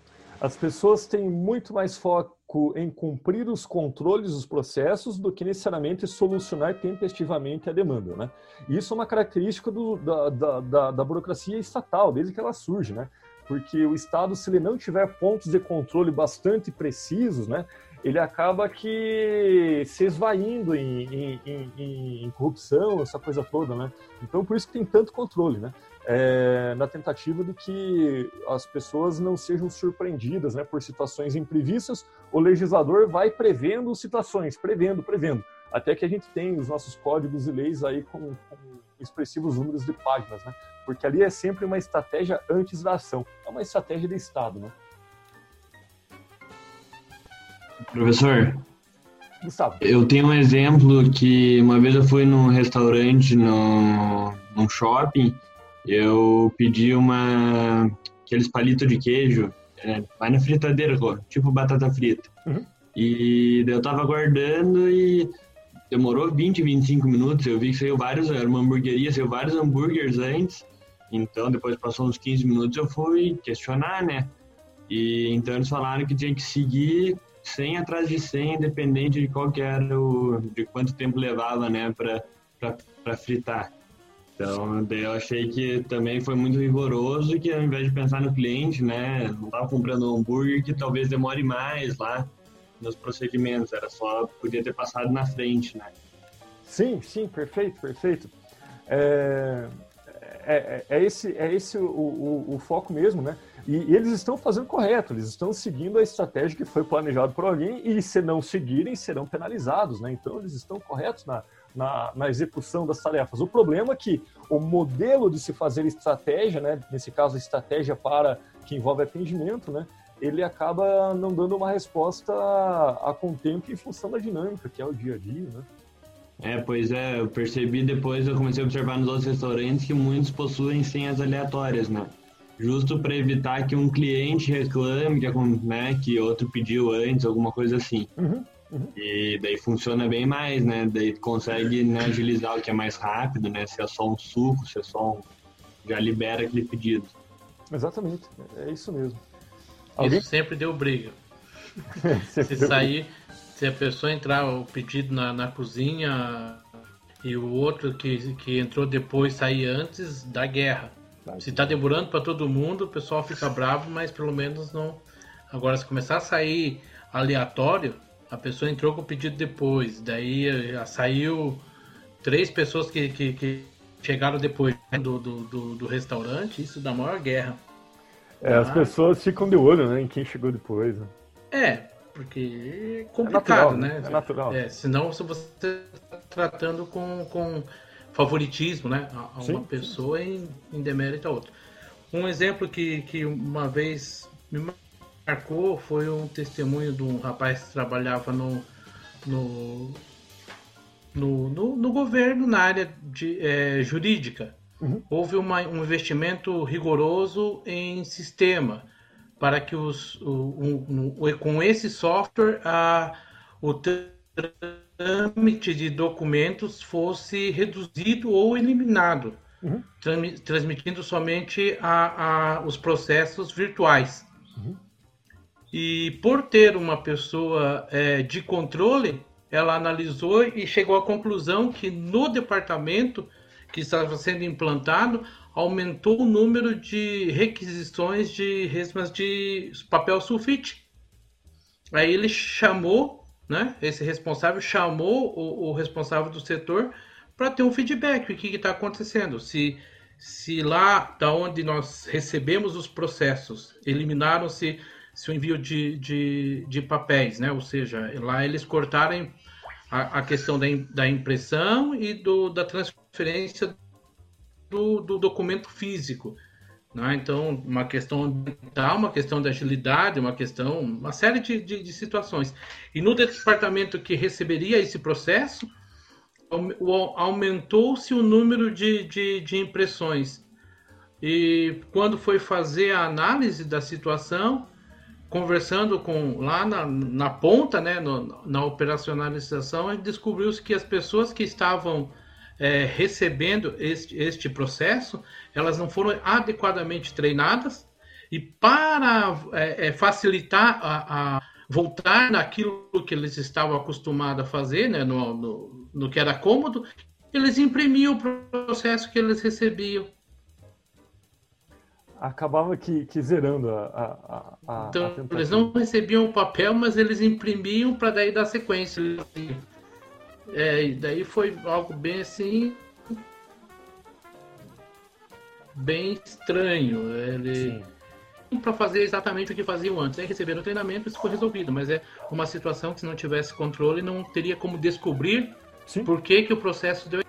[0.41, 6.07] As pessoas têm muito mais foco em cumprir os controles dos processos do que necessariamente
[6.07, 8.30] solucionar tempestivamente a demanda, né?
[8.68, 12.93] Isso é uma característica do, da, da, da, da burocracia estatal, desde que ela surge,
[12.93, 13.09] né?
[13.47, 17.64] Porque o Estado, se ele não tiver pontos de controle bastante precisos, né?
[18.05, 23.91] Ele acaba que se esvaindo em, em, em, em, corrupção, essa coisa toda, né?
[24.23, 25.73] Então, por isso que tem tanto controle, né?
[26.07, 32.39] É, na tentativa de que as pessoas não sejam surpreendidas né, por situações imprevistas, o
[32.39, 35.43] legislador vai prevendo situações, prevendo, prevendo,
[35.73, 38.57] até que a gente tem os nossos códigos e leis aí com, com
[39.01, 40.55] expressivos números de páginas, né?
[40.85, 44.71] Porque ali é sempre uma estratégia antes da ação, é uma estratégia de Estado, né?
[47.93, 48.57] Professor,
[49.43, 49.77] Gustavo.
[49.81, 55.35] eu tenho um exemplo que uma vez eu fui num restaurante, no, num shopping,
[55.87, 57.91] eu pedi uma
[58.25, 60.97] aqueles palitos de queijo, é, vai na fritadeira,
[61.29, 62.29] tipo batata frita.
[62.47, 62.64] Uhum.
[62.97, 65.29] E eu tava aguardando e
[65.91, 67.47] demorou 20, 25 minutos.
[67.47, 70.64] Eu vi que saiu vários, era uma hamburgueria, saiu vários hambúrgueres antes.
[71.12, 74.29] Então, depois passou uns 15 minutos, eu fui questionar, né?
[74.89, 79.53] E então eles falaram que tinha que seguir 100 atrás de 100, independente de qual
[79.57, 83.70] era o, de quanto tempo levava, né, para fritar.
[84.34, 88.82] Então, eu achei que também foi muito rigoroso que ao invés de pensar no cliente,
[88.82, 92.26] né, não estava comprando um hambúrguer que talvez demore mais lá
[92.80, 95.86] nos procedimentos, era só podia ter passado na frente, né.
[96.64, 98.28] Sim, sim, perfeito, perfeito.
[98.88, 99.68] É,
[100.47, 103.36] é, é esse, é esse o, o, o foco mesmo, né?
[103.67, 107.45] E, e, eles estão fazendo correto, eles estão seguindo a estratégia que foi planejada por
[107.45, 110.12] alguém e se não seguirem, serão penalizados, né?
[110.12, 111.43] Então eles estão corretos na,
[111.75, 113.41] na, na, execução das tarefas.
[113.41, 116.81] O problema é que o modelo de se fazer estratégia, né?
[116.93, 119.87] Nesse caso, a estratégia para que envolve atendimento, né?
[120.21, 124.85] Ele acaba não dando uma resposta a, a contento em função da dinâmica, que é
[124.85, 125.62] o dia a dia, né?
[126.43, 130.31] É, pois é, eu percebi depois, eu comecei a observar nos outros restaurantes que muitos
[130.31, 132.07] possuem senhas aleatórias, né?
[132.59, 137.77] Justo para evitar que um cliente reclame que, né, que outro pediu antes, alguma coisa
[137.77, 138.07] assim.
[138.17, 138.89] Uhum, uhum.
[138.97, 140.89] E daí funciona bem mais, né?
[140.91, 143.67] Daí consegue né, agilizar o que é mais rápido, né?
[143.67, 145.21] Se é só um suco, se é só um...
[145.89, 147.07] Já libera aquele pedido.
[147.71, 148.23] Exatamente,
[148.57, 149.19] é isso mesmo.
[149.97, 150.19] Alguém?
[150.19, 151.11] Isso sempre deu briga.
[152.31, 153.07] se sair,
[153.55, 156.57] se a pessoa entrar o pedido na, na cozinha
[157.25, 160.93] e o outro que, que entrou depois sair antes, dá guerra.
[161.41, 165.01] Se tá demorando para todo mundo, o pessoal fica bravo, mas pelo menos não.
[165.53, 166.81] Agora, se começar a sair
[167.12, 167.95] aleatório,
[168.31, 171.59] a pessoa entrou com o pedido depois, daí já saiu
[172.22, 173.64] três pessoas que, que, que
[174.03, 177.57] chegaram depois do, do, do, do, restaurante, isso dá maior guerra.
[178.43, 180.99] É, as pessoas ficam de olho, né, em quem chegou depois.
[180.99, 181.07] Né?
[181.51, 184.03] É, porque é complicado, é natural, né?
[184.05, 184.55] É natural.
[184.55, 187.62] É, senão se você está tratando com, com
[188.15, 191.53] favoritismo né, a, a uma pessoa em, em demérito a outra.
[192.12, 194.73] Um exemplo que, que uma vez me
[195.27, 198.65] marcou foi um testemunho de um rapaz que trabalhava no,
[199.27, 199.93] no,
[201.12, 204.55] no, no, no governo na área de, é, jurídica.
[204.81, 205.03] Uhum.
[205.11, 208.85] Houve uma, um investimento rigoroso em sistema
[209.41, 210.87] para que os, o,
[211.41, 213.12] com esse software a,
[213.61, 213.75] o
[214.97, 219.82] trâmite de documentos fosse reduzido ou eliminado, uhum.
[220.45, 224.26] transmitindo somente a, a, os processos virtuais.
[224.57, 224.76] Uhum.
[225.72, 229.20] E por ter uma pessoa é, de controle,
[229.51, 233.28] ela analisou e chegou à conclusão que no departamento
[233.72, 240.84] que estava sendo implantado aumentou o número de requisições de resmas de papel sulfite.
[241.92, 243.74] Aí ele chamou né?
[243.82, 246.92] Esse responsável chamou o, o responsável do setor
[247.36, 249.40] para ter um feedback o que está acontecendo.
[249.40, 249.78] Se,
[250.18, 254.80] se lá da onde nós recebemos os processos eliminaram-se
[255.14, 257.53] se o envio de, de, de, papéis, né?
[257.53, 259.30] Ou seja, lá eles cortaram
[259.90, 263.76] a, a questão da, da impressão e do, da transferência
[264.68, 266.36] do, do documento físico.
[266.95, 267.14] Né?
[267.16, 271.92] Então, uma questão ambiental, uma questão de agilidade, uma questão, uma série de, de, de
[271.92, 272.55] situações.
[272.95, 275.68] E no departamento que receberia esse processo,
[277.16, 280.45] aumentou-se o número de, de, de, impressões.
[281.20, 284.68] E quando foi fazer a análise da situação,
[285.28, 291.42] conversando com lá na, na ponta, né, no, na operacionalização, descobriu-se que as pessoas que
[291.42, 292.11] estavam
[292.59, 295.23] é, recebendo este, este processo,
[295.55, 297.89] elas não foram adequadamente treinadas
[298.31, 304.89] E para é, é, facilitar a, a, voltar naquilo que eles estavam acostumados a fazer,
[304.89, 306.85] né, no, no, no que era cômodo,
[307.33, 310.07] eles imprimiam o processo que eles recebiam.
[312.21, 316.97] Acabava que, que zerando a, a, a Então, a eles não recebiam o papel, mas
[316.97, 319.03] eles imprimiam para daí dar sequência.
[320.53, 322.76] É, e daí foi algo bem assim.
[325.74, 327.11] Bem estranho.
[327.16, 327.82] Ele.
[328.62, 330.18] Para fazer exatamente o que faziam antes.
[330.18, 331.72] Aí receberam o treinamento e isso foi resolvido.
[331.72, 335.55] Mas é uma situação que, se não tivesse controle, não teria como descobrir
[335.86, 336.05] Sim.
[336.05, 337.24] por que, que o processo deu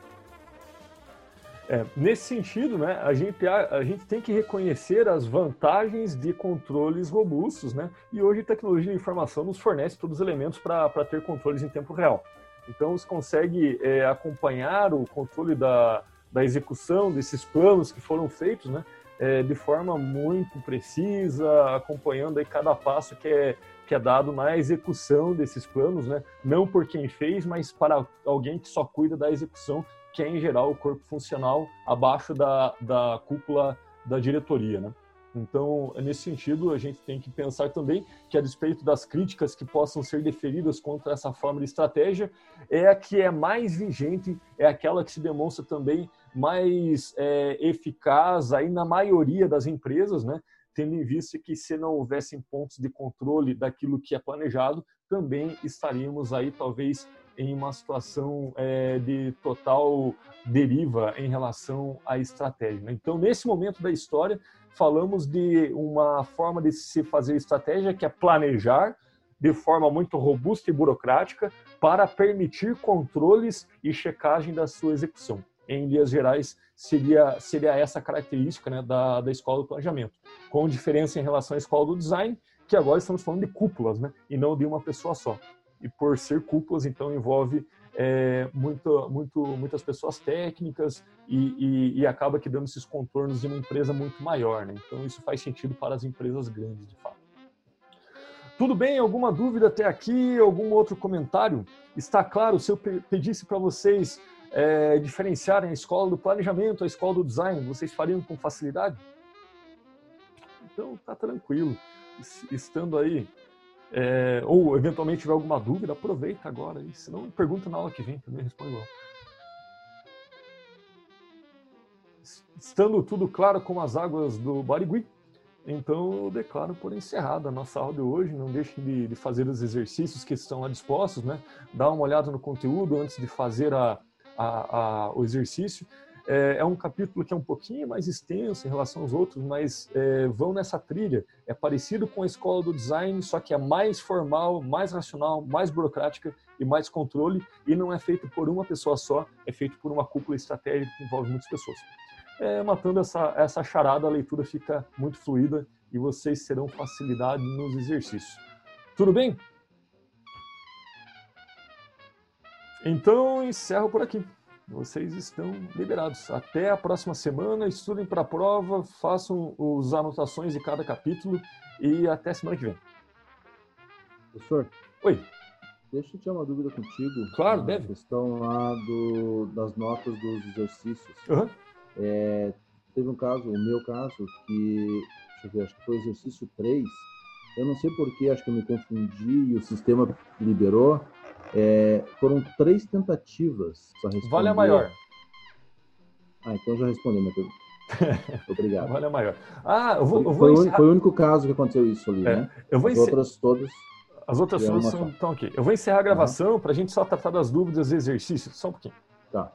[1.68, 6.32] é, nesse sentido, né, a, gente, a, a, gente tem que reconhecer as vantagens de
[6.32, 7.90] controles robustos, né?
[8.14, 11.70] E hoje a tecnologia de informação nos fornece todos os elementos para ter controles em
[11.70, 12.24] tempo real.
[12.68, 18.70] Então, você consegue é, acompanhar o controle da, da execução desses planos que foram feitos,
[18.70, 18.84] né?
[19.18, 23.56] É, de forma muito precisa, acompanhando aí cada passo que é,
[23.88, 26.22] que é dado na execução desses planos, né?
[26.44, 29.86] Não por quem fez, mas para alguém que só cuida da execução
[30.16, 34.94] que é, em geral, o corpo funcional abaixo da, da cúpula da diretoria, né?
[35.36, 39.66] Então, nesse sentido, a gente tem que pensar também que, a despeito das críticas que
[39.66, 42.32] possam ser deferidas contra essa forma de estratégia,
[42.70, 48.54] é a que é mais vigente, é aquela que se demonstra também mais é, eficaz
[48.54, 50.42] aí na maioria das empresas, né?
[50.74, 55.58] tendo em vista que se não houvessem pontos de controle daquilo que é planejado, também
[55.64, 57.08] estaríamos aí talvez
[57.38, 60.14] em uma situação é, de total
[60.46, 62.82] deriva em relação à estratégia.
[62.82, 62.92] Né?
[62.92, 64.40] Então, nesse momento da história,
[64.76, 68.96] falamos de uma forma de se fazer estratégia que é planejar
[69.40, 75.44] de forma muito robusta e burocrática para permitir controles e checagem da sua execução.
[75.68, 80.14] Em linhas gerais, seria, seria essa característica né, da, da escola do planejamento,
[80.50, 84.12] com diferença em relação à escola do design, que agora estamos falando de cúpulas, né,
[84.30, 85.38] e não de uma pessoa só
[85.82, 87.66] e por ser cúpulas, então envolve
[87.98, 93.48] é, muito, muito, muitas pessoas técnicas e, e, e, acaba que dando esses contornos de
[93.48, 94.66] uma empresa muito maior.
[94.66, 94.76] Né?
[94.86, 97.16] Então isso faz sentido para as empresas grandes, de fato.
[98.58, 98.98] Tudo bem?
[98.98, 100.38] Alguma dúvida até aqui?
[100.38, 101.66] Algum outro comentário?
[101.96, 104.22] Está claro, se eu pedisse para vocês
[104.52, 108.98] é, diferenciarem a escola do planejamento, a escola do design, vocês fariam com facilidade?
[110.72, 111.78] Então tá tranquilo.
[112.50, 113.28] Estando aí
[113.92, 116.82] é, ou eventualmente tiver alguma dúvida, aproveita agora.
[116.82, 118.86] E se não, pergunta na aula que vem também, responde igual.
[122.60, 125.06] Estando tudo claro com as águas do Barigui,
[125.68, 128.34] então eu declaro por encerrada a nossa aula de hoje.
[128.34, 131.40] Não deixem de, de, fazer os exercícios que estão lá dispostos, né?
[131.74, 134.00] Dá uma olhada no conteúdo antes de fazer a,
[134.38, 135.88] a, a, o exercício.
[136.28, 139.90] É, é, um capítulo que é um pouquinho mais extenso em relação aos outros, mas
[139.94, 141.24] é, vão nessa trilha.
[141.46, 145.70] É parecido com a escola do design, só que é mais formal, mais racional, mais
[145.70, 149.92] burocrática e mais controle, e não é feito por uma pessoa só, é feito por
[149.92, 151.78] uma cúpula estratégica que envolve muitas pessoas.
[152.40, 157.76] É, matando essa, essa charada, a leitura fica muito fluida e vocês terão facilidade nos
[157.76, 158.38] exercícios.
[158.98, 159.38] Tudo bem?
[162.84, 164.26] Então, encerro por aqui
[164.68, 166.30] vocês estão liberados.
[166.32, 171.40] Até a próxima semana, estudem para a prova, façam as anotações de cada capítulo
[171.80, 172.78] e até semana que vem.
[174.32, 174.68] Professor?
[175.04, 175.24] Oi.
[175.92, 177.32] Deixa eu tirar uma dúvida contigo.
[177.36, 177.88] Claro, deve.
[177.88, 181.16] questão lá do, das notas dos exercícios.
[181.30, 181.48] Uhum.
[181.98, 182.54] É,
[182.94, 186.50] teve um caso, o meu caso, que, deixa eu ver, acho que foi o exercício
[186.58, 186.84] 3.
[187.58, 191.00] Eu não sei porquê, acho que eu me confundi e o sistema liberou
[191.56, 193.94] é, foram três tentativas.
[194.30, 194.92] Vale a maior.
[196.46, 197.56] Ah, então já respondi minha pergunta.
[198.50, 198.90] Obrigado.
[198.90, 199.36] Vale a maior.
[199.64, 200.78] Ah, eu vou, eu vou foi, encerrar...
[200.78, 202.50] foi, o único caso que aconteceu isso ali, é, né?
[202.70, 203.10] Eu vou As encer...
[203.10, 203.70] outras todas.
[204.28, 205.52] As outras todas estão aqui.
[205.56, 206.60] Eu vou encerrar a gravação uhum.
[206.60, 208.56] para a gente só tratar das dúvidas e exercícios.
[208.56, 208.96] Só um pouquinho.
[209.32, 209.52] Tá.